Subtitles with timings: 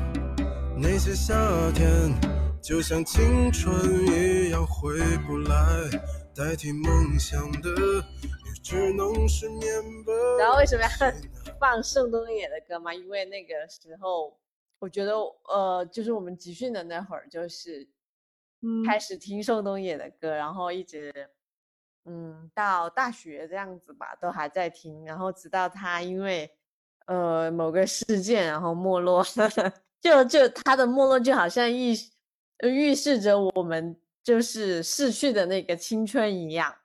[0.75, 1.35] 那些夏
[1.75, 2.11] 天
[2.59, 3.71] 就像青春
[4.07, 5.53] 一样回不来，
[6.35, 9.61] 代替梦想的也只能是面
[10.03, 10.11] 包。
[10.39, 10.89] 然后为什么要
[11.61, 12.91] 放宋冬野的歌吗？
[12.91, 14.35] 因为那个时候，
[14.79, 15.13] 我觉得
[15.53, 17.98] 呃，就是我们集训的那会儿，就是嗯，
[18.85, 21.13] 开始听宋冬野的歌，然后一直
[22.05, 26.49] 嗯到大学这样子吧，都还在听，然后直到他因为
[27.05, 29.23] 呃某个事件然后没落，
[30.01, 31.93] 就就他的没落就好像预
[32.57, 36.75] 呃预示着我们就是逝去的那个青春一样。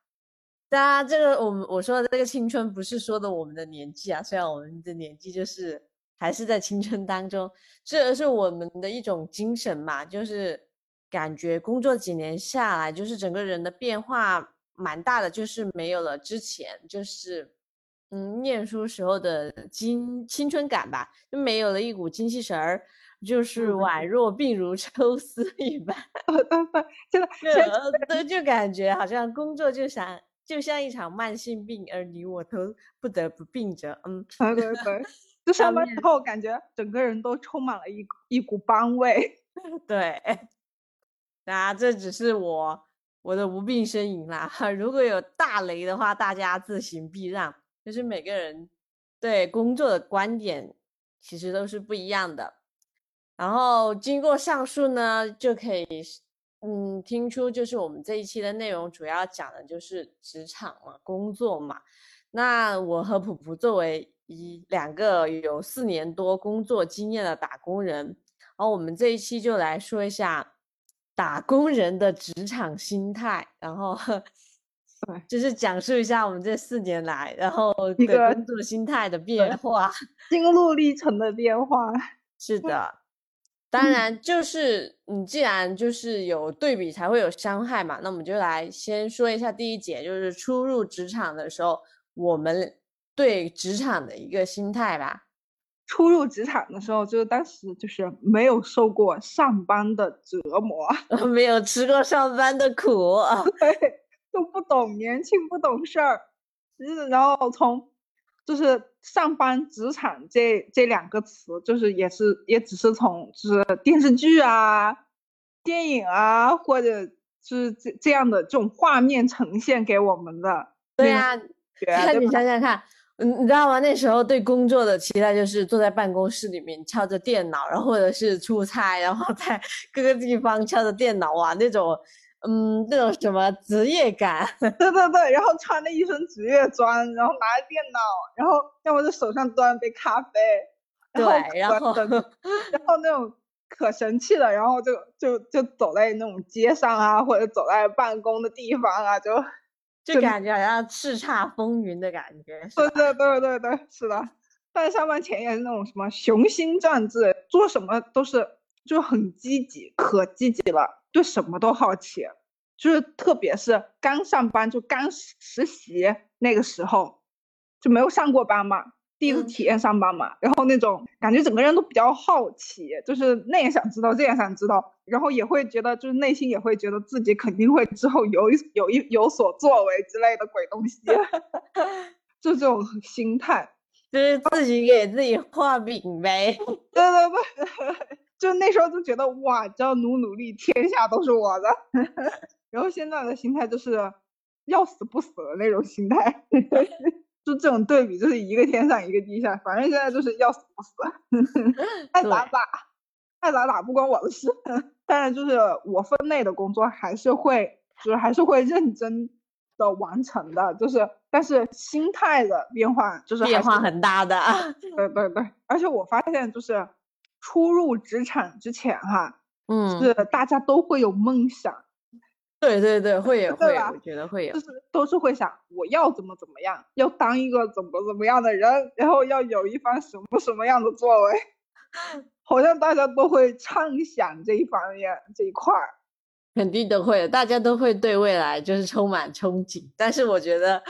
[0.68, 5.80] 当然，这个我们我说的这个青春不是说的我们的年纪啊，虽然我们的年纪就是
[6.18, 7.48] 还是在青春当中，
[7.84, 10.60] 这是我们的一种精神嘛，就是
[11.14, 17.54] 感觉工作几年下来，就是整个人的变化蛮大的，就是没有了之前就是
[18.10, 22.82] 嗯念书时候的青青春感吧，就没有了一股精气神儿，
[23.24, 25.96] 就是嗯宛若病如抽丝一般。
[27.08, 33.96] 就现在呃对，就感觉好像工作就像就像一场慢性病，而你我都不得不病着。
[34.02, 35.06] 嗯，对对对，
[35.46, 39.38] 就上班之后感觉整个人都充满了一一股班味。
[39.86, 40.20] 对。
[41.44, 42.84] 那这只是我
[43.22, 44.50] 我的无病呻吟啦。
[44.76, 47.54] 如果有大雷的话，大家自行避让。
[47.84, 48.68] 就是每个人
[49.20, 50.74] 对工作的观点
[51.20, 52.54] 其实都是不一样的。
[53.36, 55.86] 然后经过上述呢，就可以
[56.60, 61.82] 嗯听出，就是我们这一期的内容主要讲的就是职场嘛，工作嘛。
[62.30, 70.53] 那我和普普作为一两个有四年多工作经验的打工人，然后我们这一期就来说一下
[71.14, 73.96] 打工人的职场心态，然后
[75.06, 79.92] 对就是讲述一下我们这四年来，然后一的个工作心态的变化。
[80.30, 81.92] 心路历程的变化。
[82.38, 82.94] 是的，
[83.70, 91.80] 当然就是你既然就是有对比才会有伤害嘛，那我们就来先说一下第一节，就是初入职场的时候，
[92.14, 92.74] 我们
[93.14, 95.26] 对职场的一个心态吧。
[95.86, 100.88] 初入职场的时候，就是当时就是没有受过上班的折磨，
[101.28, 103.18] 没有吃过上班的苦，
[103.60, 104.00] 对，
[104.32, 106.20] 都不懂年轻不懂事儿，
[106.78, 107.90] 就是然后从
[108.46, 114.96] 就是上班职场这这两个词，就是也是也只是从就是电视剧啊、
[115.62, 117.08] 电影啊，或者
[117.42, 120.48] 是这这样的这种画面呈现给我们的
[120.96, 121.48] 那对啊，种
[121.86, 122.26] 感觉，看你？
[122.28, 122.82] 想想看，
[123.18, 123.78] 嗯，你知道吗？
[123.78, 129.60] 那时候对工作的期待就是坐在办公室里面敲着电脑，然后或者是出差，然后在
[129.92, 131.96] 各个地方敲着电脑啊，那种，
[132.46, 138.00] 嗯，那种什么职业感， 对对对，然后穿了一身职业装，然后拿着电脑，
[138.36, 140.40] 然后要么就手上端杯咖啡，
[141.12, 141.24] 对
[141.60, 141.94] 然后
[142.72, 143.32] 然后那种
[143.68, 149.30] 可神气了，然后就就就走在那种街上啊，或者走在办公的地方啊，就
[150.04, 152.88] 就感觉好像叱咤风云的感觉，对？
[152.90, 154.28] 对对对对，是的。
[154.72, 158.46] 但上班前也是那种什么雄心壮志，做什么都是
[158.84, 162.24] 就很积极，可积极了，对什么都好奇。
[162.76, 167.22] 就是特别是刚上班就刚实实习那个时候，
[167.80, 168.84] 就没有上过班嘛，
[169.24, 181.00] 第一次嗯体验上班嘛，然后那种感觉整个人都比较好奇，就是那也想知道，这也想知道，然后也会觉得就是内心也会觉得自己肯定会之后有一有一有所作为之类的鬼东西，
[182.42, 183.70] 就这种心态。
[184.12, 186.56] 就是自己给自己画饼呗。
[186.92, 187.30] 对 对
[187.66, 191.68] 对， 就那时候就觉得哇，只要努努力，天下都是我的。
[192.70, 194.12] 然后现在的心态就是
[194.66, 196.44] 要死不死的那种心态，
[197.44, 200.92] 就这种对比就是一个天上一个地下，反正现在就是要死不死，
[202.12, 202.58] 爱咋对咋，
[203.40, 204.48] 爱咋咋不关我的事。
[205.06, 209.28] 但是就是我分内的工作还是会，就是还是会认真
[209.76, 214.40] 的完成的，就是但是心态的变化就是变化很大的，
[214.80, 216.88] 对对对，而且我发现就是
[217.42, 221.84] 初入职场之前哈，嗯，是大家都会有梦想，
[222.64, 224.60] 对对对，会也会有，我觉得会有就。
[224.60, 231.32] 是都是会想我要怎么怎么样，要当一个怎么怎么样的人，然后要有一番什么什么样的作为，
[232.42, 235.88] 好像大家都会畅想这一方面这一块儿。
[236.54, 239.82] 肯定都会的，大家都会对未来就是充满憧憬。
[239.96, 240.80] 但是我觉得，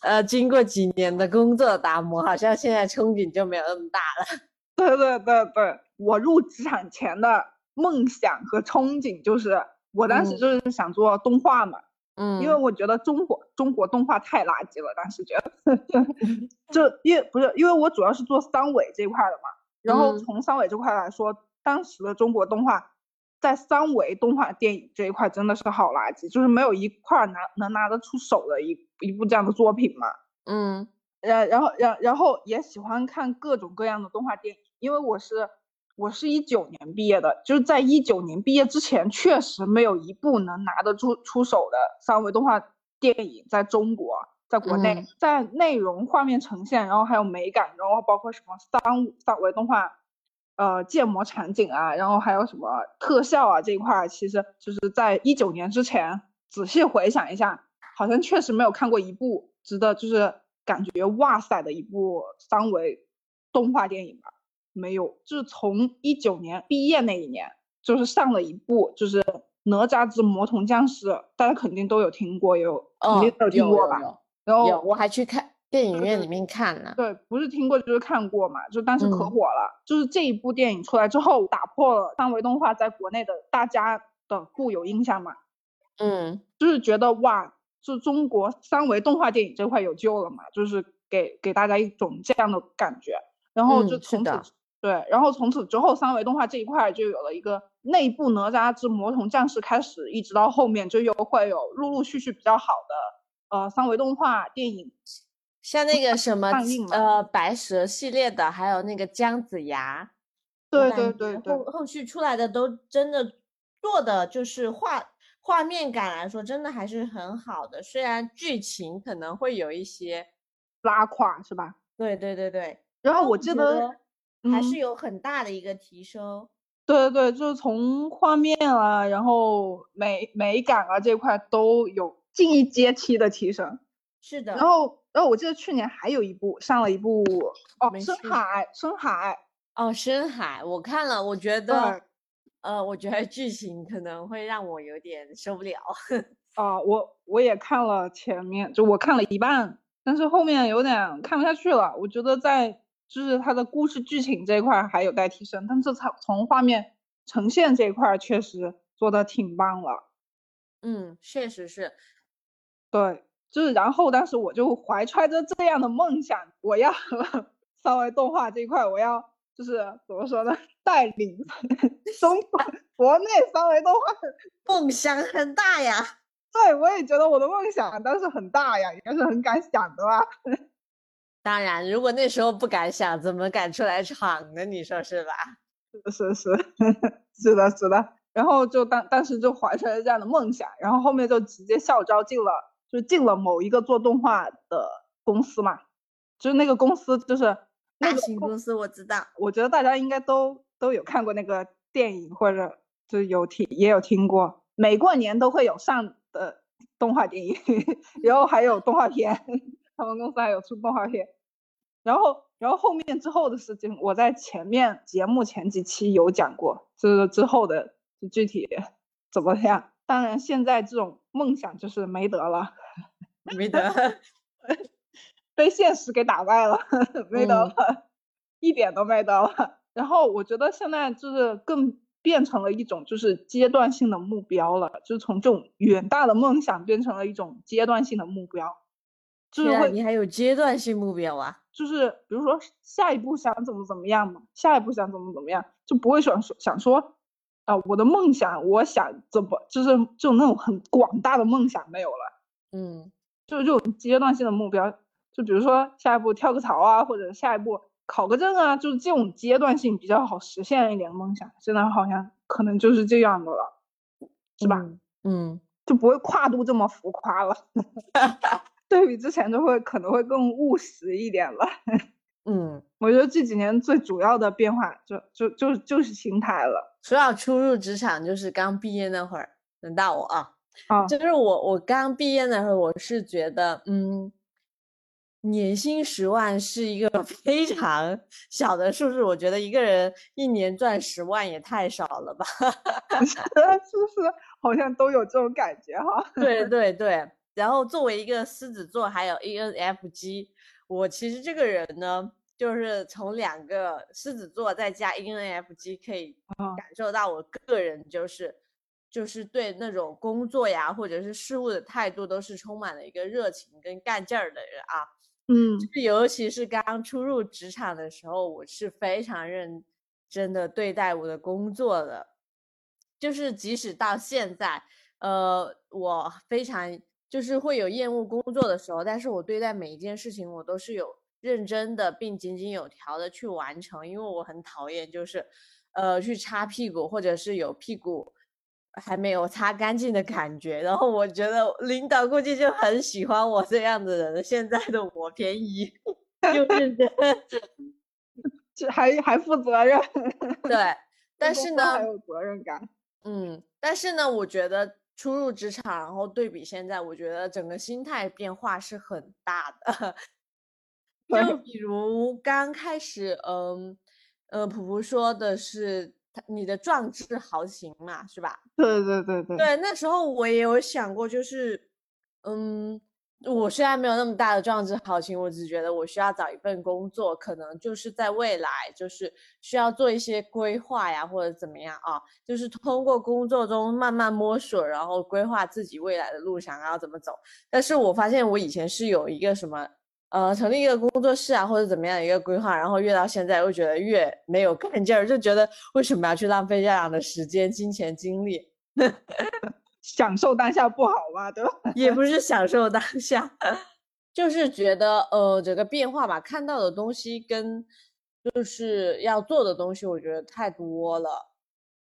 [0.00, 4.40] 呃，经过几年的工作打磨，好像现在憧憬就没有那么大了。
[4.74, 7.44] 对对对对，我入职场前的
[7.74, 9.50] 梦想和憧憬就是，
[9.92, 10.38] 我当时嗯。
[10.38, 11.78] 就是想做动画嘛，
[12.16, 16.06] 嗯，因为我觉得中国中国动画太垃圾了，当时觉得，
[16.72, 19.48] 就因为不是因为我主要是做三维这一块的嘛，
[19.82, 20.18] 然后嗯。
[20.20, 22.92] 从三维这块来说，当时的中国动画
[23.40, 30.06] 在三维动画电影这一块真的是好垃圾，就是没有一块儿拿能拿得出手的一一部这样的作品嘛。
[30.44, 30.88] 嗯。
[31.22, 35.50] 然然后然然后也喜欢看各种各样的动画电影，因为我是
[35.96, 42.62] 我是一九年毕业的，就是在一九年毕业之前，确实没有一部能拿得出出手的三维动画
[42.98, 44.16] 电影在中国，
[44.48, 45.06] 在国内，嗯。
[45.18, 48.80] 在内容、画面呈现，然后还有美感，然后包括什么三
[49.18, 49.92] 三维动画，
[50.56, 57.64] 呃，建模场景啊，然后还有什么特效啊这一块儿，其实就是在一九年之前，仔细回想一下，
[57.96, 60.34] 好像确实没有看过一部值得就是
[60.64, 63.06] 感觉哇塞的一部三维
[63.52, 64.30] 动画电影吧，
[64.80, 69.20] 没有，就是从一九年毕业那一年，就是上了一部就是
[69.64, 74.00] 《哪吒之魔童降世》，大家肯定都有听过，有肯哦定都有听过吧？
[74.00, 76.94] 有然后有，我还去看电影院里面看了。
[76.96, 79.82] 对，不是听过就是看过嘛，就当时可嗯火了。
[79.84, 85.34] 就是这一部电影出来之后，打破了三维动画在国内的大家的固有印象嘛，
[85.98, 93.14] 嗯就是觉得哇，就中国三维动画电影这块有救了嘛，就是给给大家一种这样的感觉。
[93.52, 94.42] 然后就从此、的
[94.80, 104.92] 对，然后从此之后，三维动画这一块就有了一个内部哪吒之魔童降世开始，一直到后面就又会有陆陆续续比较好的呃三维动画电影。
[105.62, 106.50] 像那个什么
[106.90, 110.12] 呃白蛇系列的，还有那个姜子牙，
[110.70, 113.34] 对对对对后后续出来的都真的
[113.82, 115.10] 做的就是画
[115.42, 117.82] 画面感来说，真的还是很好的。
[117.82, 120.28] 虽然剧情可能会有一些，
[120.80, 121.74] 拉胯是吧？
[121.98, 123.94] 对对对对，然后我记得，
[124.42, 126.48] 还嗯是有很大的一个提升。
[126.86, 133.78] 对对对，就是从画面啊，然后美美感啊这块都有进一阶梯的提升。
[134.20, 137.24] 是的，然后，然后我记得去年还有一部上了一部
[137.80, 139.38] 哦，深海，深海，
[139.76, 142.02] 哦，深海我看了，我觉得，
[142.62, 145.78] 呃，我觉得剧情可能会让我有点受不了。
[146.56, 151.94] 啊、我我也看了前面，就我看了一半，但是后面有点看不下去了。
[151.96, 152.79] 我觉得在
[153.10, 156.92] 就是它的故事剧情这一块儿还有待提升，但是从从画面
[157.26, 160.10] 呈现这一块儿确实做的挺棒了。
[160.82, 161.92] 嗯，确实是，
[162.90, 166.92] 对，就是然后当时我就怀揣着这样的梦想，我要
[167.82, 171.36] 三维动画这一块，我要就是怎么说呢，带领
[172.20, 172.60] 中国
[172.96, 174.00] 国内三维动画。
[174.66, 175.94] 梦想很大呀。
[176.52, 180.20] 对，我也觉得我的梦想当时很大呀，应该是很敢想的吧。
[181.42, 184.64] 当然，如果那时候不敢想，怎么敢出来闯呢？
[184.66, 185.32] 你说是吧？
[186.12, 186.64] 是是是
[187.50, 188.12] 是的，是的。
[188.32, 192.52] 然后就当当时就怀揣着这样的梦想，然后后面就直接校招进了，
[192.90, 194.88] 就进了某一个做动画的
[195.24, 195.80] 公司嘛，
[196.38, 197.56] 就是那个公司就是
[197.98, 206.62] 那大型公司我知道，我觉得大家应该都都有看过那个电影，或者就有听也有听过，每过年都会有上的
[207.00, 207.56] 动画电影，
[208.22, 209.44] 然后还有动画片，
[210.00, 211.28] 他们公司还有出动画片，
[212.02, 218.66] 然后然后后面之后的事情，我在前面节目前几期有讲过，就是之后的就具体
[219.30, 219.90] 怎么样。
[220.06, 222.72] 当然，现在这种梦想就是没得了，
[223.56, 224.18] 没得。
[225.54, 226.78] 被现实给打败了，
[227.28, 228.06] 没得嗯了，
[228.60, 229.78] 一点都没得了。
[229.92, 238.78] 然后我觉得现在就是更变成了一种就是阶段性的目标了，就是从这种远大的梦想变成了一种阶段性的目标，
[239.50, 241.58] 就是会啊你还有阶段性目标啊？
[241.72, 247.16] 就是比如说下一步想怎么怎么样嘛，下一步想怎么怎么样，就不会想说想说
[247.66, 252.40] 啊、我的梦想我想怎么就是就那种很广大的梦想没有了。
[252.72, 253.12] 嗯
[253.46, 254.90] 就是这种阶段性的目标，
[255.32, 263.78] 就比如说下一步跳个槽啊，或者下一步考个证啊，就是这种阶段性比较好实现一点的梦想，现在好像可能就是这样的了，
[264.58, 264.76] 是吧？
[264.78, 267.54] 嗯嗯，就不会跨度这么浮夸了，
[268.90, 271.66] 对比之前就会可能会更务实一点了。
[272.44, 276.98] 嗯，我觉得这几年最主要的变化就就就就是心态了。
[277.02, 280.50] 说到初入职场，就是刚毕业那会儿，轮到我啊。
[280.88, 284.32] 啊，就是我我刚毕业那会儿，我是觉得，嗯，
[285.42, 288.18] 年薪十万是一个 非常
[288.48, 292.44] 小的数字，我觉得一个人一年赚十万也太少了吧。
[293.20, 296.24] 是不是，好像都有这种感觉哈。
[296.34, 300.48] 对对对，然后作为一个狮子座，还有 ENFG，
[300.86, 308.56] 我其实这个人呢，就是从两个狮子座再加 ENFG 可以啊感受到我个人就是
[309.10, 315.04] 就是对那种工作呀或者是事物的态度都是充满了一个热情跟干劲儿的人啊。
[315.48, 315.78] 嗯。
[315.78, 319.84] 就是尤其是刚初入职场的时候，我是非常认
[320.30, 322.26] 真的对待我的工作的，
[323.18, 324.82] 就是即使到现在，
[325.18, 326.98] 呃，我非常
[327.30, 331.06] 就是会有厌恶工作的时候，但是我对待每一件事情，我都是有
[331.40, 335.46] 认真的并井井有条的去完成，因为我很讨厌就是，
[335.92, 338.32] 呃，去擦屁股或者是有屁股
[338.94, 345.92] 还没有擦干净的感觉，然后我觉得领导估计就很喜欢我这样的人，现在的我便宜
[346.54, 347.08] 又认真，
[348.74, 350.00] 这还还负责任，
[350.64, 350.76] 对，
[351.38, 352.88] 但是呢，还有责任感。
[353.22, 360.16] 嗯，但是呢，我觉得初入职场，然后对比现在，我觉得整个心态变化是很大的。
[361.28, 363.98] 就比如刚开始，嗯，
[364.46, 368.60] 呃，普普说的是他你的壮志豪情嘛，是吧？
[368.74, 371.90] 对对对对，对，那时候我也有想过，就是，
[372.44, 372.98] 嗯，
[373.46, 387.32] 我虽然没有那么大的壮志豪情，我只觉得我需要找一份工作，可能就是在未来，就是需要做一些规划呀，或者怎么样啊，就是通过工作中慢慢摸索，然后规划自己未来的路想要怎么走。
[387.70, 389.86] 但是我发现我以前是有一个什么。
[390.32, 398.70] 呃，成立一个工作室啊，或者怎么样的一个规划，然后越到现在，又觉得越没有干劲儿，就觉得为什么要去浪费这样的时间、金钱、精力？
[400.02, 401.50] 享受当下不好吗？
[401.52, 401.70] 对吧？
[401.94, 403.56] 也不是享受当下，
[404.32, 407.84] 就是觉得呃整个变化吧，看到的东西跟
[408.54, 411.50] 就是要做的东西，我觉得太多了，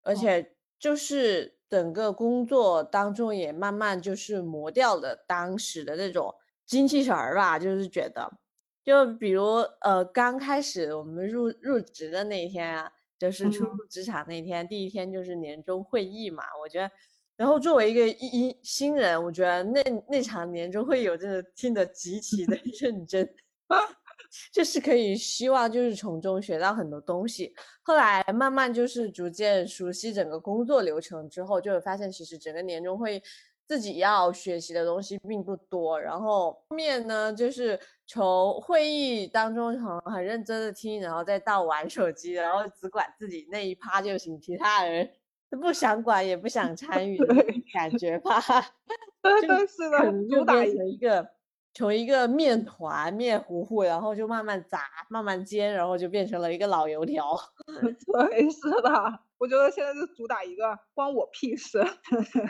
[0.02, 6.34] 而且就是整个工作当中也慢慢就是磨掉了当时的那种
[6.64, 8.30] 精气神儿吧，就是觉得，
[8.82, 9.44] 就比如
[9.80, 16.90] 呃刚开始我们入入职的那一天啊，就是初嗯入职场那天，第一天就是年终会议嘛，我觉得。
[17.42, 18.14] 然后作为一个一
[18.48, 23.28] 一新人，我觉得那那场年终会有真的听得极其的 认真，
[24.54, 27.52] 就是可以希望就是从中学到很多东西。
[27.82, 33.20] 后来慢慢就是逐渐熟悉整个工作流程之后，就会发现其实整个年终会
[33.66, 36.00] 自己要学习的东西并不多。
[36.00, 45.10] 然后面呢，就是从会议当中很很认真的听，然后再到玩手机，然后只管自己那一趴就行，其他人
[45.56, 47.34] 不想管也不想参与的
[47.72, 48.40] 感觉吧。
[49.22, 51.28] 就对对是的，主打一个
[51.74, 57.38] 从一个面团面糊糊，然后就慢慢炸、慢慢煎，然后就变成了一个老油条。
[58.28, 61.82] 对，是的，我觉得现在就主打一个关我屁事。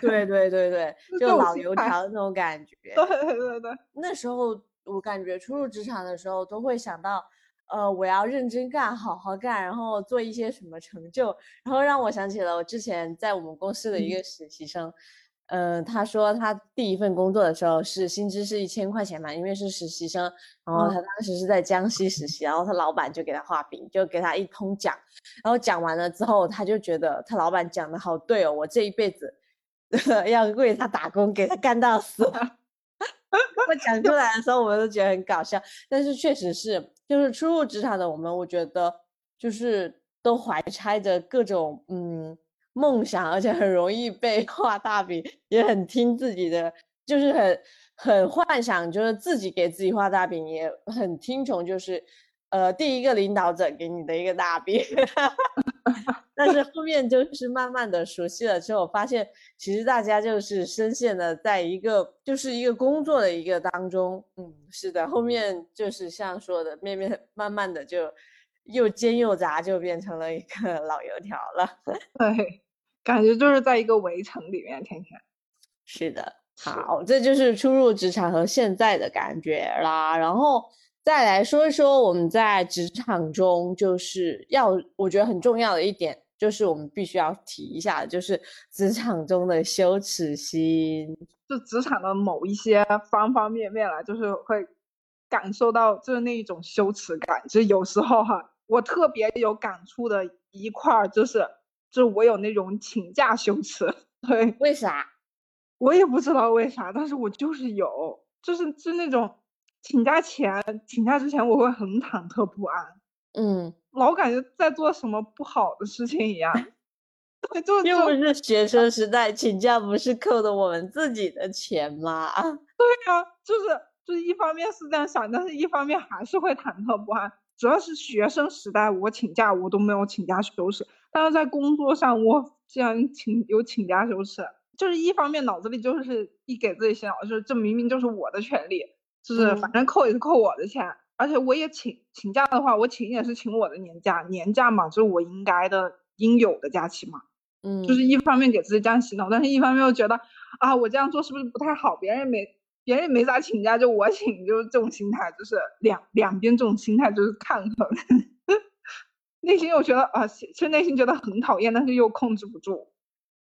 [0.00, 2.76] 对对对对，就老油条的那种感觉。
[2.94, 7.23] 对对对，那时候我感觉初入职场的时候，都会想到，
[7.73, 14.17] 呃，我要认真干，好好干，然后做一些什么成就，然后让我想起了我之前在我们公司的一嗯。
[14.17, 14.93] 个实习生，
[15.47, 20.23] 嗯、他说他第一份工作的时候是薪资是一千块钱嘛，因为是实习生，
[20.64, 20.91] 然后嗯。
[20.91, 24.95] 他当时是在江西实习，然后他老板就给他画饼，就给他一通讲，
[25.43, 29.35] 然后讲完了之后，他就觉得他老板讲的好对哦，我这一辈子
[30.29, 32.31] 要为他打工，给他干到死。
[33.69, 38.95] 我讲出来的时候，我们都觉得很搞笑，但是确实是，就是初入职场的我们，我觉得
[39.39, 42.37] 就是都怀揣着各种嗯
[42.75, 46.73] 梦想，而且很容易被画大饼，也很听自己的，
[47.07, 47.61] 就是很
[47.95, 52.03] 很幻想，就是自己给自己画大饼，也很听从，就是
[52.52, 54.80] 呃第一个领导者给你的一个大饼。
[56.35, 59.28] 但是后面就是慢慢的熟悉了之后，发现
[59.59, 68.11] 其实大家就是深陷的在一个就是一个工作的一个当中，嗯，是的，后面就是像说的，面面慢慢的就
[68.64, 71.68] 又煎又炸，就变成了一个老油条了。
[72.18, 72.62] 对，
[73.04, 75.21] 感觉就是在一个围城里面，天天。
[75.85, 80.16] 是的，好，这就是初入职场和现在的感觉啦。
[80.16, 80.64] 然后
[81.04, 88.40] 再来说一说我们在职场中就是要，我觉得很重要的一点，就是我们必须要提一下，就是
[88.71, 91.16] 职场中的羞耻心。
[91.49, 94.64] 就职场的某一些方方面面啦，就是会
[95.28, 97.42] 感受到就是那一种羞耻感。
[97.49, 101.44] 就是有时候哈，我特别有感触的一块儿就是，
[101.90, 103.92] 就是我有那种请假羞耻。
[104.26, 105.04] 对，为啥？
[105.78, 109.35] 我也不知道为啥，但是我就是有，就是是那种
[109.83, 112.87] 请假前、请假之前，我会很忐忑不安，
[113.35, 116.53] 嗯，老感觉在做什么不好的事情一样。
[117.51, 122.31] 对，就又不就是学生时代，请假不是扣的我们自己的钱吗？
[122.41, 127.33] 对呀，就是就是一方面是这样想，但是一方面还是会忐忑不安。
[127.59, 134.43] 主要是学生时代，我请假我都没有请假羞耻，但是在工作上， 我竟然请有请假羞耻。
[134.79, 138.83] 就是一方面脑子里就是一给自己洗脑，就是这明明就是我的权利，
[139.23, 147.23] 就是嗯反正扣也是扣我的钱，而且我也请请假的话，我请也是请我的年假，年假嘛，就是我应该的应有的假期嘛。
[147.62, 150.21] 嗯，就是一方面给自己这样洗脑，但是一方面又觉得
[150.59, 151.95] 啊，我这样做是不是不太好？
[151.95, 157.88] 别人没别人也没咋请假，就我请，就是这种心态，就是两两边这种心态就是抗衡。
[159.41, 162.88] 内心又觉得啊，其实内心觉得很讨厌，但是又控制不住。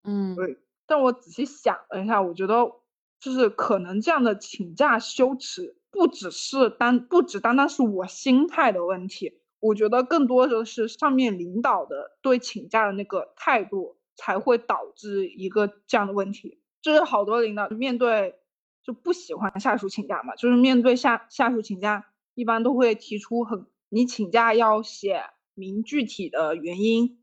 [0.04, 2.70] 嗯对但我仔细想了一下，我觉得
[3.20, 16.58] 就是可能这样的请假羞耻，不只是单不只单单是我心态的问题，我觉得更多的是上面领导的对请假的那个态度，才会导致一个这样的问题。
[16.80, 18.36] 就是好多领导面对
[18.82, 27.22] 就不喜欢下属请假嘛，就是面对下下属请假，一般都会提出很你请假要写明具体的原因，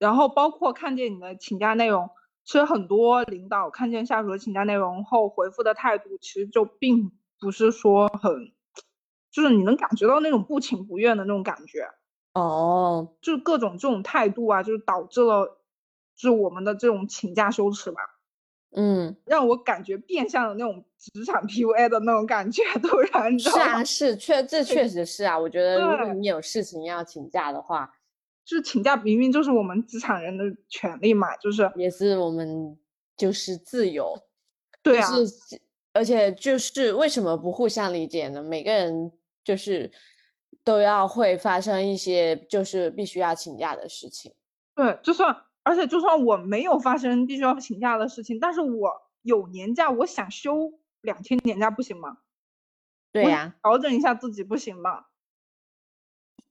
[0.00, 2.10] 然后包括看见你的请假内容，
[2.44, 7.10] 其实很多领导看见下属的请假内容后回复的态度，其实就并
[7.40, 8.52] 不是说很，
[9.30, 11.88] 就是你能感觉到那种不情不愿的那种感觉，
[12.34, 15.58] 哦，就是各种这种态度啊，就是导致了，
[16.16, 18.00] 就是我们的这种请假羞耻吧，
[18.76, 23.38] 嗯，让我感觉变相的那种职场 PUA 的那种感觉， 突然？
[23.38, 25.38] 是啊，是确这确实是啊。
[25.38, 27.90] 我觉得如果你有事情要请假的话，
[28.44, 32.78] 就是请假明明就是我们职场人的权利嘛，就是也是我们
[33.16, 34.18] 就是自由，
[34.82, 35.60] 对啊，就是
[35.92, 38.42] 而且就是为什么不互相理解呢？
[38.42, 39.90] 每个人就是
[40.62, 44.34] 都要会发生一些就是必须要请假的事情。
[44.74, 52.18] 对，就算而且就算我没有发生必须要请假的事情，但是我有年假，我想休两天年假不行吗？
[53.12, 55.04] 对呀、调整一下自己不行吗？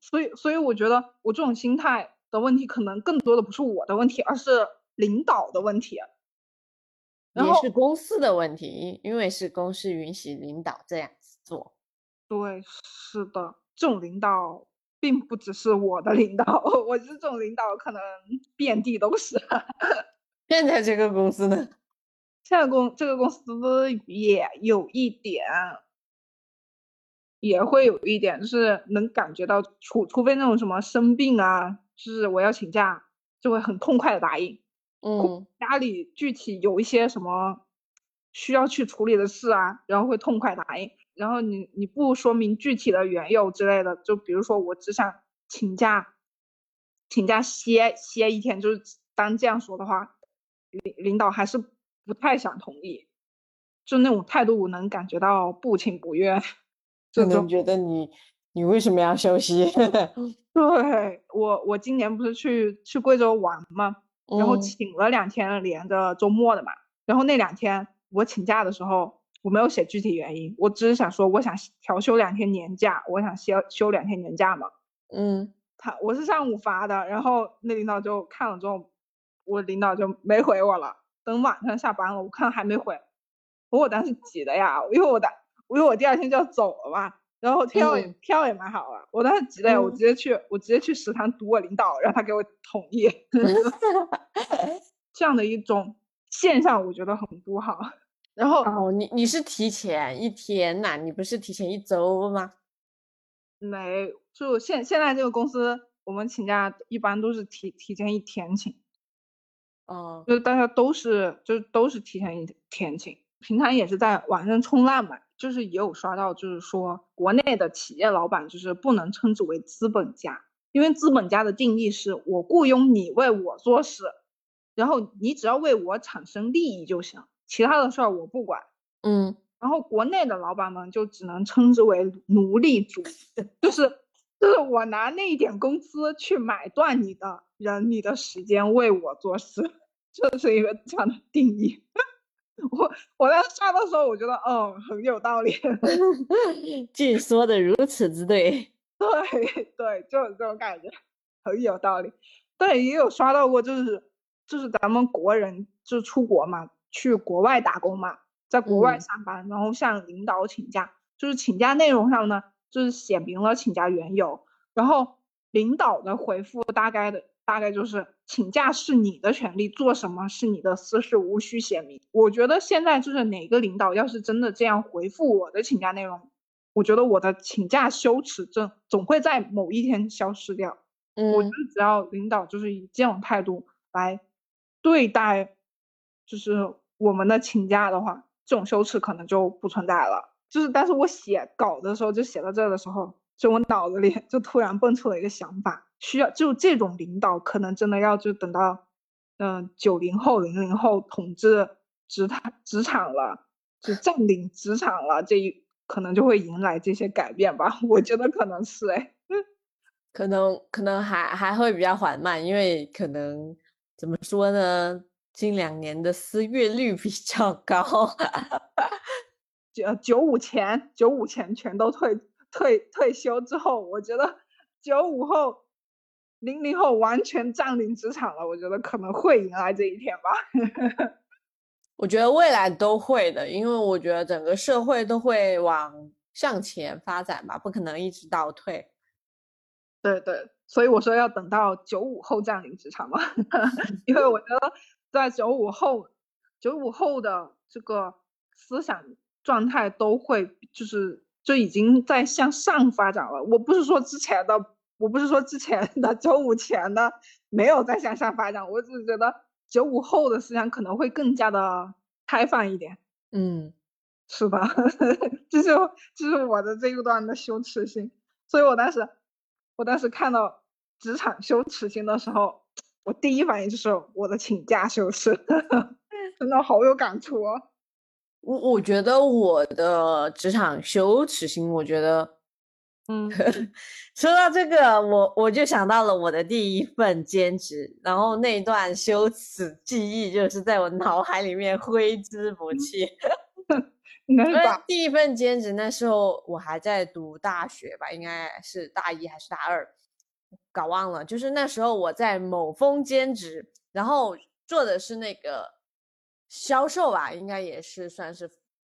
[0.03, 5.97] 所以，所以我觉得我这种心态的问题，可能更多的不是我的问题，而是领导的问题。
[7.33, 11.73] 然后也是公司的问题，因因为是公司允许领导这样子做。
[12.29, 14.67] 对，是的，这种领导
[14.99, 18.01] 并不只是我的领导， 我是这种领导，可能
[18.55, 19.37] 遍地都是。
[20.49, 21.69] 现在这个公司呢，
[22.43, 25.45] 现在公这个公司也有一点，
[27.43, 33.03] 也会有一点，就是能感觉到，除除非那种什么生病啊，就是我要请假，
[33.41, 34.61] 就会很痛快的答应。
[35.01, 37.65] 嗯家里具体有一些什么
[38.31, 40.91] 需要去处理的事啊，然后会痛快答应。
[41.15, 45.13] 然后你你不说明具体的缘由之类的，就比如说我只想
[45.49, 46.13] 请假，
[47.09, 48.81] 请假歇歇一天，就是
[49.15, 50.15] 当这样说的话，
[50.71, 51.57] 领领导还是
[52.05, 53.09] 不太想同意，
[53.83, 56.41] 就那种态度我能感觉到不情不愿。
[57.13, 58.09] 这种可能觉得你
[58.51, 59.71] 你为什么要休息？
[60.53, 63.95] 对我我今年不是去去贵州玩吗？
[64.37, 66.71] 然后嗯请了两天连着周末的嘛，
[67.05, 74.67] 然后那两天我请假的时候，我没有写具体原因，我只是想说我想调休两天年假，我想休休两天年假嘛。
[75.15, 78.89] 嗯，他我是上午发的，然后那领导就看了之后，
[79.45, 80.97] 我领导就没回我了。
[81.25, 82.99] 等晚上下班了，我看还没回，
[83.69, 85.27] 我当时急的呀，因为我的
[85.69, 93.09] 因为我第二天就要走了嘛，然后票也、嗯票也买好了，我当时急的呀，我嗯直接去我直接去食堂堵我领导，让他给我同意。
[95.13, 95.95] 这样的一种
[96.29, 97.79] 现象，我觉得很不好。
[98.33, 102.53] 然后哦，你你是提前一天呐、你不是提前一周吗？
[103.59, 108.75] 没就现现在这个公司，我们请假一般都是提提前一天请。
[109.85, 124.05] 哦，就是大家都是就是都是提前一天请，平常也是在网上冲浪嘛，就是也有刷到，就是说国内的企业老板就是不能称之为资本家，因为资本家的定义是我雇佣你为我做事，
[124.73, 128.61] 然后你只要为我产生利益就行，其他的事儿我不管。
[129.01, 133.03] 嗯，然后国内的老板们就只能称之为奴隶主，
[133.59, 133.89] 就是
[134.39, 139.61] 就是我拿那一点工资去买断你的人、你的时间为我做事，
[140.13, 141.83] 这是一个这样的定义。
[142.71, 145.53] 我我在刷的时候，我觉得嗯很有道理，
[146.93, 148.69] 竟说的如此之对。
[148.97, 150.89] 对对，就是这种感觉，
[151.43, 152.13] 很有道理。
[152.57, 154.03] 对也有刷到过，就是
[154.47, 165.17] 就是咱们国人就出国嘛，去国外打工嘛，在国外嗯上班，然后向领导请假，就是请假内容上呢，就是写明了请假缘由，然后
[165.51, 172.01] 领导的回复大概的大概就是请假是你的权利，做什么是你的私事，无需写明。
[172.11, 176.29] 我觉得现在就是哪个领导要是真的这样回复我的请假内容，
[176.73, 180.77] 我觉得我的请假羞耻症总会在某一天消失掉。
[181.15, 184.19] 我觉嗯得只要领导就是以这种态度来
[184.81, 185.55] 对待，
[186.25, 190.33] 就是我们的请假的话，这种羞耻可能就不存在了。
[190.49, 198.87] 就是，但是我写稿的时候，就写到这儿的时候，就我脑子里就突然蹦出了一个想法，需要就这种领导，可能真的要就等到，
[199.37, 201.69] 嗯、九零后、零零后统治
[202.09, 203.47] 职场职场了，
[203.79, 207.79] 就占领职场了，这一可能就会迎来这些改变吧。
[207.87, 209.13] 我觉得可能是哎。
[210.11, 213.55] 可能可能还还会比较缓慢，因为可能
[213.97, 217.83] 怎么说呢，近两年的失业率比较高。
[219.71, 222.19] 九九五前，九五前全都退
[222.51, 224.35] 退退休之后，我觉得
[224.83, 225.62] 九五后、
[226.43, 231.13] 零零后完全占领职场了，我觉得可能会迎来这一天吧。
[231.95, 238.89] 我觉得未来都会的，因为我觉得整个社会都会往向前发展吧，不可能一直倒退。
[240.01, 243.19] 对对，所以我说要等到九五后占领职场嘛，
[244.05, 244.73] 因为我觉得
[245.11, 246.09] 在九五后，
[246.59, 248.13] 九五后的这个
[248.53, 249.01] 思想
[249.43, 253.41] 状态都会就是就已经在向上发展了。
[253.43, 254.59] 我不是说之前的，
[254.97, 257.13] 我不是说之前的九五前的
[257.49, 259.33] 没有在向上发展，我只是觉得
[259.67, 261.93] 九五后的思想可能会更加的
[262.27, 262.97] 开放一点。
[263.31, 263.73] 嗯，
[264.27, 264.69] 是吧？
[265.49, 268.11] 这就这是我的这一段的羞耻心，
[268.47, 269.09] 所以我当时，
[269.75, 270.63] 我当时看到
[270.99, 272.61] 职场羞耻心的时候，
[273.03, 275.35] 我第一反应就是我的请假羞耻，
[276.39, 277.61] 真的好有感触哦。
[278.41, 282.37] 我我觉得我的职场羞耻心，我觉得
[283.07, 283.29] 嗯
[284.15, 293.09] 说到这个，我我就想到了我的第一份兼职，然后那段羞耻记忆就是在我脑海里面挥之不去。
[294.25, 294.53] 因为？
[294.87, 299.85] 第一份兼职那时候我还在读大学吧，应该是大一还是大二，
[300.71, 301.25] 搞忘了。
[301.25, 305.73] 就是那时候我在某峰兼职，然后做的是那个
[306.47, 308.49] 销售吧，应该也是算是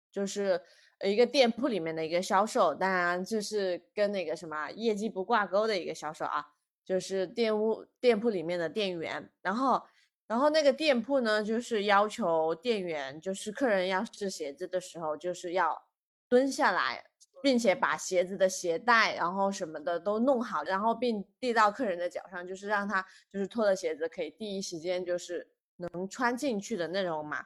[0.09, 0.61] 就是
[1.03, 6.47] 一个店铺里面的一个销售，当然就是跟那个什么业绩不挂钩的一个销售啊，
[6.85, 9.81] 就是店屋店铺里面的店员，然后。
[10.29, 15.83] 然后那个店铺呢，就是要求店员，就是客人要试鞋子的时候，就是要
[16.27, 17.05] 蹲下来，
[17.41, 27.45] 并且把鞋子的鞋带，然后什么的都弄好，然后并递到客人的脚上，就是让他就是脱了鞋子可以第一时间就是能穿进去的那种嘛。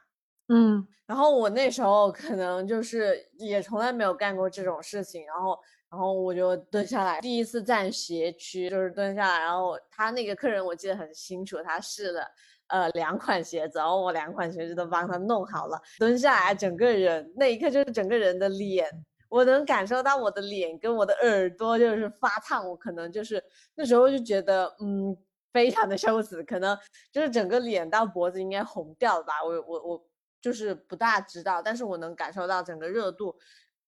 [0.54, 5.60] 嗯然后我那时候可能就是也从来没有干过这种事情，然后
[5.90, 12.26] 然后我就蹲下来，第一次站鞋区就是蹲下来，然后他那个客人我记得很清楚，他试了
[12.68, 18.88] 呃两款鞋子，然后我两款鞋子都帮他弄好了，蹲下来整个人那一刻就是整个人的脸，
[19.28, 23.44] 我能感受到我的脸跟我的耳朵就是发烫，我可能就是
[23.76, 25.14] 那时候就觉得嗯
[25.52, 26.78] 非常的羞耻，可能
[27.12, 30.06] 就是整个脸到脖子应该红掉了吧，我我我。
[30.42, 33.38] 就是不大知道，但是我能感受到整个热度，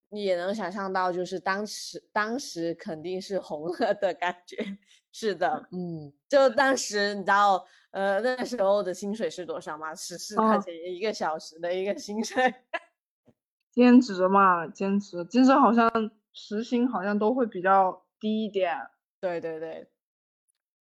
[0.10, 4.78] 你也能想象到，就是当时当时肯定是红了的感觉。
[5.12, 9.94] 是的，嗯，就当时你知道，呃，那时候的薪水是多少吗？
[9.94, 12.54] 十四块哦钱一个小时的一个薪水。
[13.72, 15.90] 兼职嘛，兼职，兼职好像
[16.32, 18.76] 时薪好像都会比较低一点。
[19.20, 19.88] 对对对，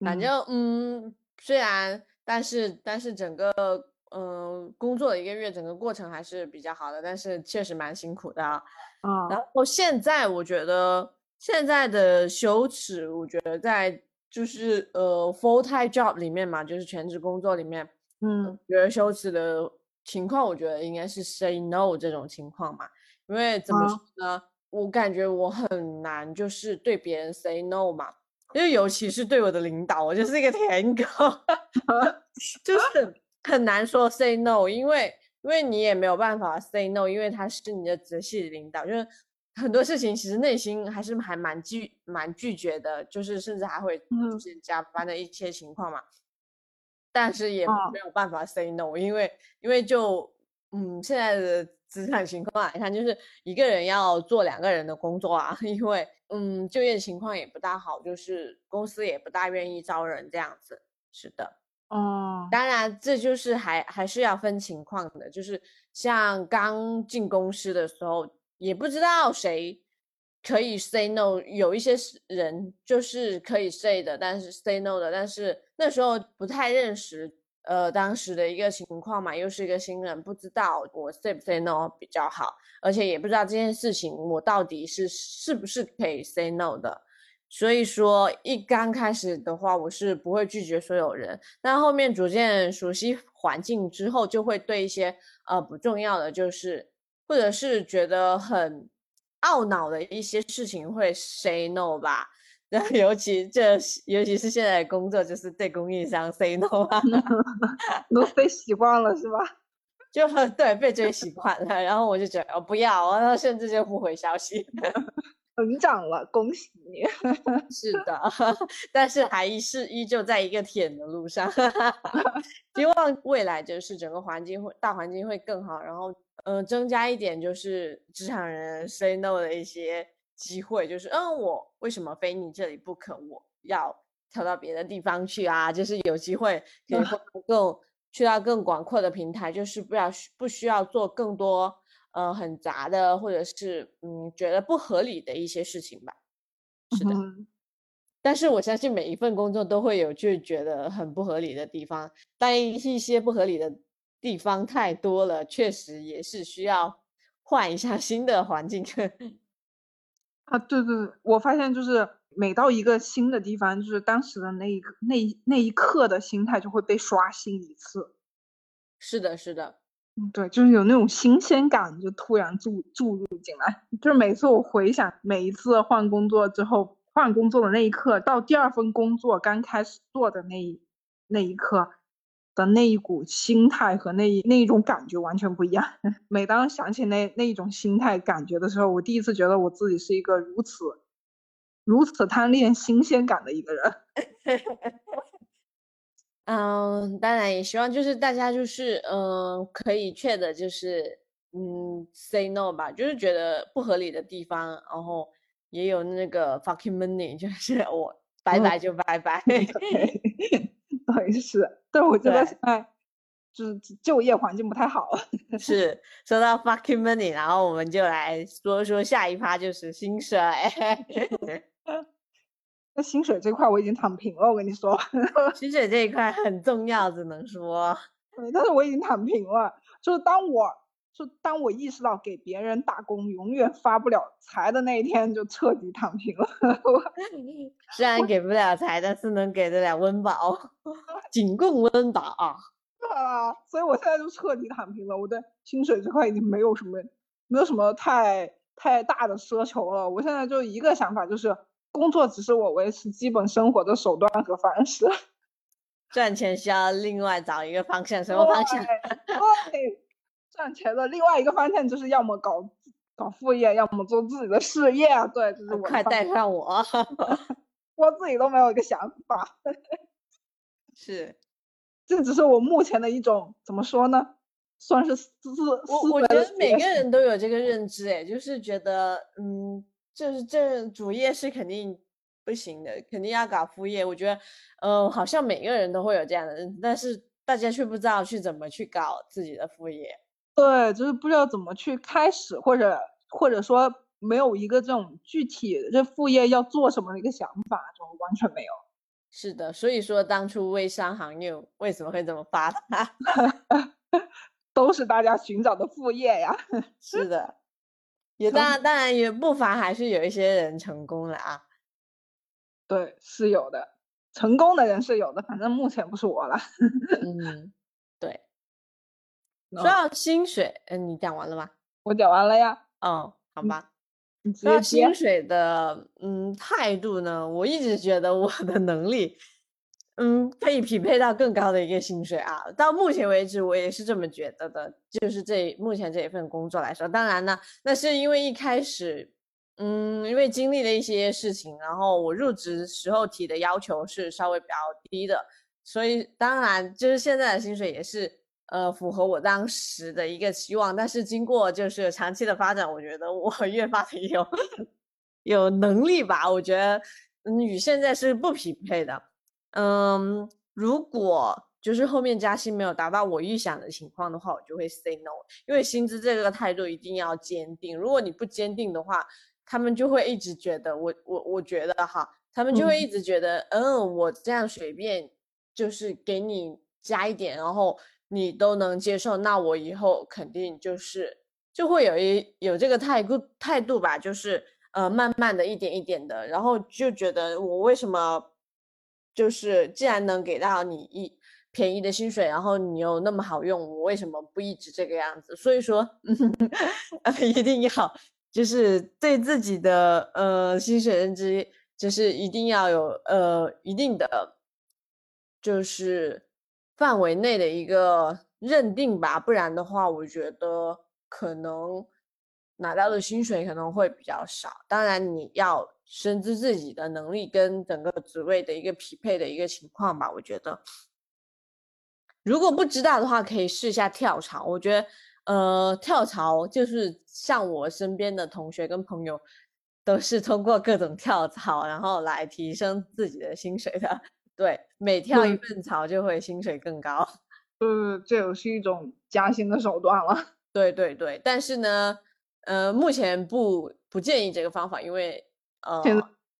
[0.01, 8.63] 反嗯正嗯，虽然但是但是整个嗯、呃工作了一个月，整个过程还是比较好的，但是确实蛮辛苦的啊。
[9.01, 17.89] 啊然后现在我觉得现在的羞耻，我觉得在就是呃 full time job 里面嘛，就是全职工作里面，
[18.21, 19.71] 嗯觉得羞耻的
[20.05, 22.89] 情况，我觉得应该是 say no 这种情况嘛。
[23.27, 28.09] 因为怎么啊说呢，我感觉我很难就是对别人 say no 嘛，
[28.53, 31.05] 因为尤其是对我的领导，我就是一个舔狗，
[32.65, 33.15] 就是
[33.45, 39.07] 很难说 say no，因为因为你也没有办法 say no，因为他是你的直系领导，就是
[39.57, 46.01] 很多事情其实内心还是还蛮拒蛮拒绝的，就是甚至还会出嗯现加班的一些情况嘛。
[47.11, 50.33] 但是也哦没有办法 say no，因为因为就
[50.71, 60.81] 嗯现在的职场情况来看，就是一个人要做两个人的工作啊， 因为嗯就业情况也不大好，就是公司也不大愿意招人这样子。
[61.13, 61.59] 是的，
[61.93, 65.61] 哦，当然，这就是还还是要分情况的，就是
[65.93, 68.27] 像刚进公司的时候，
[68.57, 69.79] 也不知道谁
[70.43, 71.95] 可以 say no，有一些
[72.29, 77.31] 人就是可以 say 的，但是 say no 的，但是那时候不太认识，
[77.65, 87.03] 呃，当时的一个情况嘛，又是一个新人，不知道我 say 不 say no 比较好，而且也不知道这件事情我到底是是不是可以 say no 的。
[87.55, 91.39] 所以说，一刚开始的话，我是不会拒绝所有人。
[91.61, 95.15] 但后面逐渐熟悉环境之后，就会对一些
[95.47, 96.89] 呃不重要的，就是
[97.29, 98.89] 或者是觉得很
[99.43, 102.27] 懊恼的一些事情会 say no 吧。
[102.73, 107.03] 那尤其这，尤其是现在的工作，就是对供应商 say no 啊，
[108.09, 109.39] 都被 习惯了是吧？
[110.11, 111.83] 就很对被追习惯了。
[111.83, 114.67] 然后我就觉得哦不要，然后甚至就不回消息。
[115.57, 117.03] 成长了，恭喜你！
[117.71, 118.21] 是的，
[118.93, 121.51] 但是还是依旧在一个舔的路上。
[122.75, 133.15] 希望未来就是整个环境会大环境会更好，然后呃增加一点就是职场人 say no 的一些机会，就是嗯我为什么非你这里不可？
[133.17, 133.95] 我要
[134.31, 135.71] 跳到别的地方去啊！
[135.71, 137.79] 就是有机会可以更
[138.11, 141.82] 去到更广阔的平台，就是不要不需要做更多。
[142.13, 146.15] 呃，很杂的，或者是嗯，觉得不合理的一些事情吧。
[146.91, 147.25] 是的，
[148.23, 153.73] 但是我相信每一份工作都会有就觉得很不合理的地方，但一些不合理的
[154.21, 157.01] 地方太多了，确实也是需要
[157.43, 158.85] 换一下新的环境。
[160.49, 168.15] 啊，对对对，我发现就是每到一个新的地方，就是当时的那一刻，那那一刻的心态就会被刷新一次。
[169.01, 169.82] 是的，是的。
[170.17, 173.83] 嗯，对，就是有那种新鲜感，就突然注注入进来。
[174.01, 180.83] 就是每次我回想，每一次换工作之后，换工作的那一刻，到第二份工作刚开始做的那一
[181.29, 181.89] 那一刻
[182.55, 185.83] 的那一股心态和那一那一种感觉完全不一样。
[186.29, 190.85] 每当想起那那一种心态感觉的时候，我第一次觉得我自己是一个如此
[191.87, 193.95] 如此贪恋新鲜感的一个人。
[196.47, 201.19] 嗯，当然也希望就是大家就是嗯，可以确的就是
[201.53, 205.29] 嗯，say no 吧，就是觉得不合理的地方，然后
[205.71, 209.43] 也有那个 fucking money，就是 我 拜拜就拜拜。
[209.47, 212.85] 对， 是，但我觉得现在
[213.53, 215.11] 就是就业环境不太好。
[215.61, 220.41] 是，说到 fucking money，然后我们就来说说下一趴就是薪水。
[222.95, 224.99] 那薪水这块我已经躺平了，我跟你说，
[225.55, 227.97] 薪水这一块很重要，只能说，
[228.37, 229.75] 对，但是我已经躺平了。
[230.03, 230.69] 就是当我，
[231.15, 236.47] 就当我意识到给别人打工永远发不了财的那一天，就彻底躺平了。
[237.97, 240.59] 虽然给不了财，但是能给得了温饱，
[241.33, 242.57] 仅供温饱啊。
[243.15, 245.17] 啊，所以我现在就彻底躺平了。
[245.17, 247.03] 我对薪水这块已经没有什么，
[247.49, 250.11] 没有什么太太大的奢求了。
[250.11, 251.57] 我现在就一个想法，就是。
[251.93, 255.07] 工作只是我维持基本生活的手段和方式，
[256.11, 258.83] 赚钱需要另外找一个方向，什么方向？
[259.71, 260.03] 对，
[260.51, 262.67] 赚钱的另外一个方向就是要么搞
[263.15, 265.07] 搞副业，要么做自己的事业。
[265.35, 265.83] 对，就是我。
[265.83, 266.83] 快带上我！
[267.95, 269.59] 我自己都没有一个想法。
[270.95, 271.39] 是，
[272.07, 274.37] 这只是我目前的一种怎么说呢？
[274.79, 275.63] 算是思思。
[275.89, 279.85] 我我觉得每个人都有这个认知，哎，就是觉得嗯。
[280.15, 281.99] 就是这主业是肯定
[282.45, 284.05] 不行的，肯定要搞副业。
[284.05, 284.39] 我觉得，
[284.83, 290.09] 嗯，好像每个人都会有这样的但是大家却不知道去怎么去搞自己的副业。
[290.57, 298.73] 对，就是不知道怎么去开始，或者或者说没有一个这种具体的这副业要做什么的一个想法，就完全没有。
[299.31, 303.17] 是的，所以说当初微商行业为什么会这么发达，
[304.75, 306.55] 都是大家寻找的副业呀。
[307.01, 307.62] 是的。
[308.43, 311.63] 也当然，当然也不乏还是有一些人成功了啊。
[312.91, 313.89] 对，是有的，
[314.33, 316.57] 成功的人是有的，反正目前不是我了。
[317.21, 317.73] 嗯，
[318.19, 318.43] 对。
[319.71, 321.71] 说到薪水，嗯，你讲完了吗？
[322.03, 322.87] 我讲完了呀。
[323.01, 323.91] 哦，好吧。
[324.55, 329.39] 说到薪水的，嗯，态度呢，我一直觉得我的能力。
[330.25, 332.63] 嗯，可以匹配到更高的一个薪水啊！
[332.77, 334.95] 到目前为止，我也是这么觉得的。
[335.11, 339.29] 就是这目前这一份工作来说，当然呢，那是因为一开始，
[339.79, 344.75] 嗯，因为经历了一些事情，然后我入职时候提的要求是稍微比较
[345.11, 345.45] 低的，
[345.83, 348.31] 所以当然就是现在的薪水也是
[348.67, 350.95] 呃符合我当时的一个期望。
[350.95, 354.47] 但是经过就是长期的发展，我觉得我越发的有
[355.43, 357.03] 有能力吧，我觉得
[357.43, 359.21] 嗯与现在是不匹配的。
[359.73, 365.31] 嗯，如果就是后面加薪没有达到我预想的情况的话，我就会 say no，
[365.67, 367.99] 因为薪资这个态度一定要坚定。
[367.99, 369.27] 如果你不坚定的话，
[369.67, 375.31] 他们就会一直觉得我我我觉得哈，他们就会一直觉得，嗯，我这样随便
[375.75, 381.39] 就是给你加一点，然后你都能接受，那我以后肯定就是
[381.73, 388.52] 就会有一有这个态度态度吧，就是呃慢慢的一点一点的，然后就觉得我为什么
[389.35, 391.39] 就是既然能给到你一。
[391.75, 395.57] 便宜的薪水，然后你又那么好用，我为什么不一直这个样子？
[395.57, 396.37] 所以说，嗯
[397.41, 397.91] 一定要
[398.51, 401.67] 就是对自己的呃薪水认知，
[401.97, 404.59] 就是一定要有呃一定的
[405.63, 406.43] 就是
[406.99, 410.99] 范围内的一个认定吧，不然的话，我觉得
[411.31, 412.07] 可能
[412.77, 414.71] 拿到的薪水可能会比较少。
[414.89, 420.81] 当然，你要深知自己的能力跟整个职位的一个匹配的一个情况吧，我觉得。
[422.43, 424.65] 如果不知道的话，可以试一下跳槽。
[424.65, 425.07] 我觉得，
[425.45, 429.41] 呃，跳槽就是像我身边的同学跟朋友，
[430.05, 434.21] 都是通过各种跳槽，然后来提升自己的薪水的。
[434.57, 437.27] 对，每跳一份槽就会薪水更高。
[437.79, 440.55] 嗯，这也是一种加薪的手段了。
[440.73, 442.19] 对对对，但是呢，
[442.63, 445.45] 呃，目前不不建议这个方法，因为
[445.83, 446.03] 呃。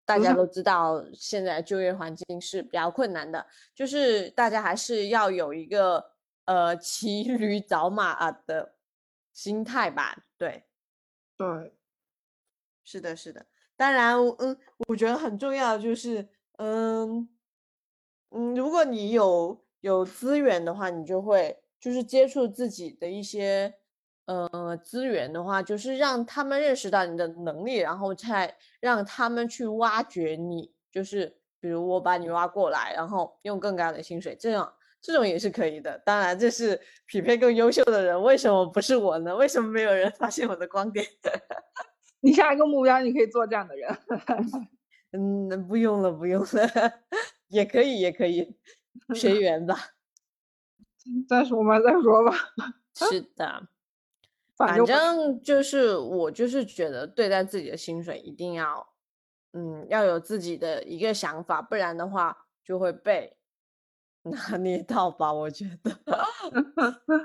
[0.05, 6.05] 大家都知道，现在就业环境是比较困难的，就是大家还是要有一个
[6.45, 8.75] 呃骑驴找马啊的
[9.33, 10.25] 心态吧。
[10.37, 10.65] 对，
[11.37, 11.73] 对，
[12.85, 13.47] 是的，是的。
[13.77, 17.29] 当然，嗯，我觉得很重要就是，嗯
[18.31, 23.79] 嗯，如果你有有资源的话，你就会就是接触自己的一些。
[24.27, 30.73] 呃，资源的话，就是让他们认识到你的能力，然后再让他们去挖掘你。
[30.91, 35.99] 就是比如我把你挖过来，然后用更高的薪水，这样这种也是可以的。
[36.05, 38.21] 当然，这是匹配更优秀的人。
[38.23, 39.35] 为什么不是我呢？
[39.35, 41.05] 为什么没有人 发现我的光点？
[42.21, 43.91] 你下一个目标，你可以做这样的人。
[45.13, 46.93] 嗯，不用了，不用了，
[47.49, 48.57] 也可以，也可以，
[49.15, 49.77] 随缘吧。
[51.29, 52.35] 再说吧，再说吧。
[52.95, 53.69] 是的。
[54.67, 58.95] 反正就是我就是觉得对待自己的薪水一定要，
[59.53, 63.37] 嗯，要有自己的一个想法，不然的话就会被
[64.25, 65.33] 拿捏到吧。
[65.33, 65.91] 我觉得，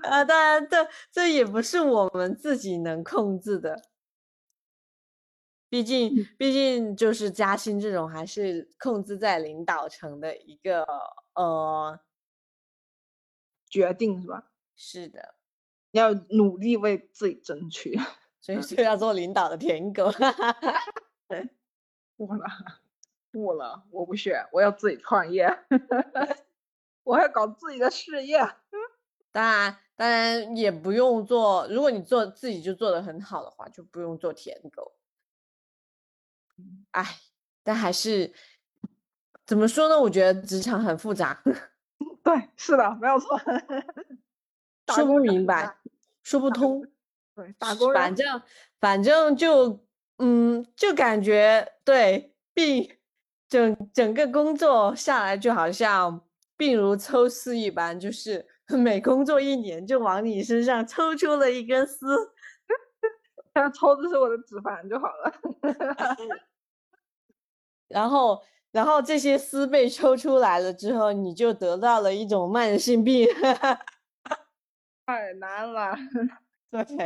[0.10, 3.80] 啊，当然这这也不是我们自己能控制的，
[5.70, 10.84] 毕竟毕竟就是加薪这种还是控制在领导层的一个
[11.36, 12.00] 呃
[13.70, 14.52] 决定是吧？
[14.76, 15.37] 是的。
[15.92, 18.00] 要努力为自己争取，
[18.42, 20.12] 所以就要做领导的舔狗。
[22.16, 22.48] 不了，
[23.32, 25.48] 不了，我不选，我要自己创业，
[27.04, 28.40] 我要搞自己的事业。
[29.32, 31.68] 当然，当然也不用做。
[31.70, 34.94] 如果你做自己就做的很好的话，就不用做舔狗。
[36.92, 37.06] 哎，
[37.64, 38.34] 但还是
[39.46, 40.00] 怎么说呢？
[40.02, 41.44] 我觉得职场很复杂。
[42.24, 43.40] 对，是的，没有错。
[44.96, 45.78] 说不明白，
[46.24, 46.86] 说不通。
[47.36, 48.42] 对，打工人反正
[48.80, 49.80] 反正就
[50.18, 52.90] 嗯，就感觉对病
[53.48, 56.22] 整整个工作下来就好像
[56.56, 62.34] 病如抽丝一般，就是 每工作一年就往你身上抽出了一根丝，
[63.54, 65.34] 他抽的是我的脂肪就好了。
[67.88, 73.28] 然后然后这些丝被抽出来了之后，你就得到了一种慢性病。
[75.08, 75.96] 太难了，
[76.70, 76.98] 对，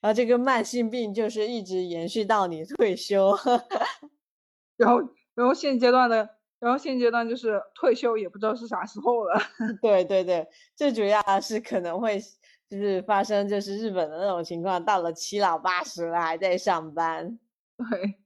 [0.00, 3.32] 然后这个慢性病就是一直延续到你退休，
[4.76, 5.00] 然后，
[5.36, 9.40] 然后现阶段的，然后现阶段就是退休也不知道是啥时候了。
[9.80, 12.18] 对对对，最主要是可能会
[12.68, 17.38] 就是发生就是日本的那种情况，到了七老八十了还在上班。
[17.76, 18.18] 对，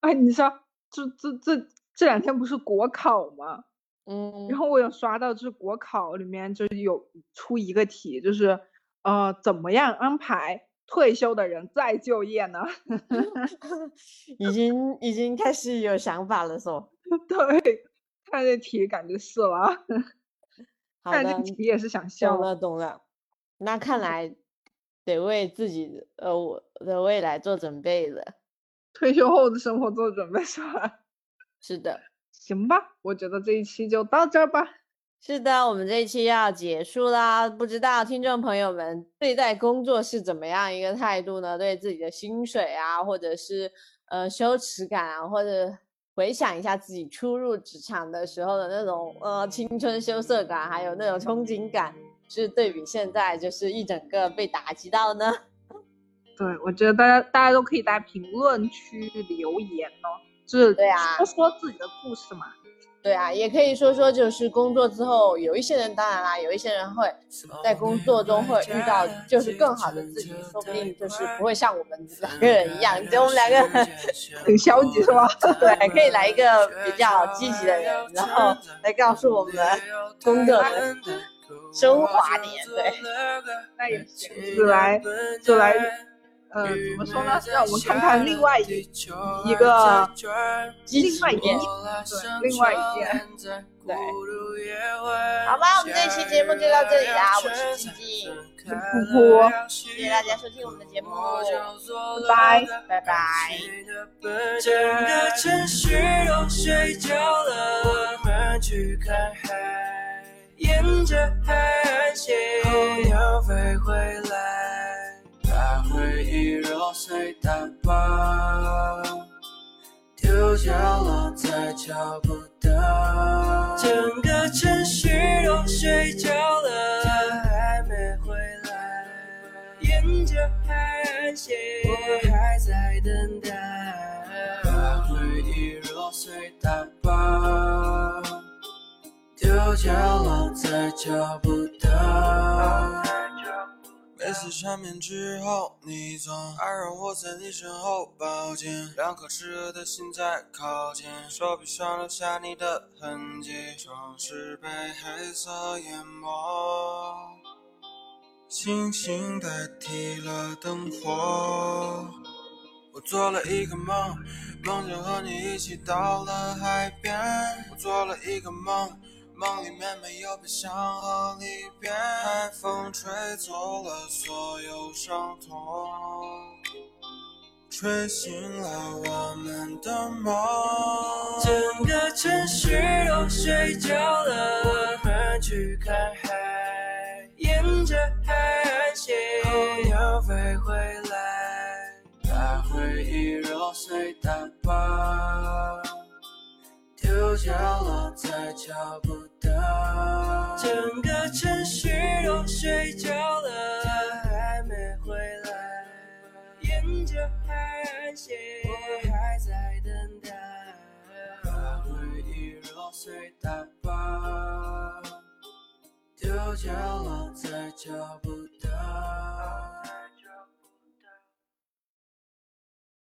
[0.00, 0.52] 哎，你说
[0.90, 3.62] 这这这这两天不是国考吗？
[4.06, 8.58] 嗯，然后我有刷到，就是国考里面就有出一个题，就是
[9.02, 12.60] 呃，怎么样安排退休的人再就业呢？
[14.38, 16.88] 已经已经开始有想法了，是吧？
[17.28, 17.84] 对，
[18.30, 19.84] 看这题感觉是了。
[21.04, 22.36] 看这题也是想笑。
[22.36, 23.02] 懂了懂了，
[23.58, 24.34] 那看来
[25.04, 28.22] 得为自己呃我的未来做准备了，
[28.94, 31.00] 退休后的生活做准备是吧？
[31.60, 32.11] 是的。
[32.54, 34.68] 行吧，我觉得这一期就到这儿吧。
[35.20, 37.48] 是的，我们这一期要结束啦。
[37.48, 41.56] 不知道听众朋友们对待工作是怎么样一个态度呢？
[41.56, 43.70] 对自己的薪水啊，或者是
[44.06, 45.72] 呃羞耻感啊，或者
[46.16, 51.94] 回想一下自己初入职场的时候的那种呃青春羞涩感，还有那种憧憬感，
[52.28, 55.32] 是对比现在就是一整个被打击到呢？
[56.36, 60.18] 对，我觉得大家大家都可以在评论区留言哦，
[60.52, 62.46] 就是对啊说说自己的故事嘛。
[63.02, 67.12] 对啊，也可以说说，就是工作之后，有一些人当然啦，有一些人会
[67.64, 73.88] 在工作中会遇到就是更好的自己，说不定就是不会像我们两个人一样，就我们两个人
[74.46, 75.26] 很消极是吧？
[75.58, 79.54] 对，可以来一个比较积极的人，然后来告诉我们
[80.22, 80.96] 工作的
[81.74, 82.64] 升华点。
[82.68, 82.92] 对，
[83.76, 85.02] 那也行，就来
[85.42, 85.74] 就来，
[86.54, 87.40] 呃，怎么说呢？
[87.46, 88.64] 让我们看看另外一
[89.44, 90.08] 一个
[90.90, 91.60] 另外一面面。
[92.40, 93.24] 对，另外一面。
[93.84, 93.96] 对，
[95.46, 98.30] 好吧，我们这期节目就到这里啦，我是静静，
[98.64, 98.70] 噗
[99.10, 101.10] 噗，谢谢大家收听我们的节目，
[102.28, 103.58] 拜拜拜。
[104.62, 105.98] 整个城市
[106.28, 110.22] 都睡觉了，我们去看海，
[110.58, 112.70] 沿着海岸线，候
[113.02, 113.92] 鸟飞回
[114.30, 114.91] 来，
[116.62, 117.50] 揉碎打
[117.82, 119.02] 包，
[120.16, 123.76] 丢掉了再找不到。
[123.76, 125.08] 整个城市
[125.44, 127.10] 都睡着了，他
[127.42, 128.34] 还没回
[128.68, 129.06] 来。
[129.80, 130.36] 沿着
[130.66, 131.90] 海岸线，我
[132.30, 133.50] 还在等待，
[134.62, 138.22] 把回忆揉碎打包，
[139.36, 139.92] 丢掉
[140.22, 143.01] 了再找不到。
[144.24, 156.28] 每次缠绵之后，你总爱让我在你身后抱紧，两颗炽热的心在靠近，手臂上留下你的痕迹，城市被黑色淹没。
[158.48, 159.48] 星星代
[159.80, 162.08] 替了灯火。
[162.92, 164.16] 我做了一个梦，
[164.62, 167.18] 梦见和你一起到了海边。
[167.72, 169.00] 我做了一个梦，
[169.34, 171.46] 梦里面没有悲伤和离
[171.80, 171.90] 别。
[171.90, 175.58] 海风吹走了所有伤痛，
[177.70, 180.32] 吹醒了我们的梦。
[181.42, 189.50] 整个城市都睡觉了，我们去看海，沿着海岸线，候
[189.84, 190.74] 鸟飞回
[191.10, 194.30] 来，把回忆揉碎打
[194.62, 194.72] 包，
[197.32, 200.54] 丢掉了再找不到。
[200.58, 201.88] 整个城市
[202.26, 203.90] 都睡着了，他
[204.28, 205.86] 还没回来。
[206.60, 210.30] 沿着海岸线，我还在等待，
[211.42, 215.00] 把回忆揉碎打包，
[216.14, 218.28] 丢掉了再找不
[218.62, 218.68] 到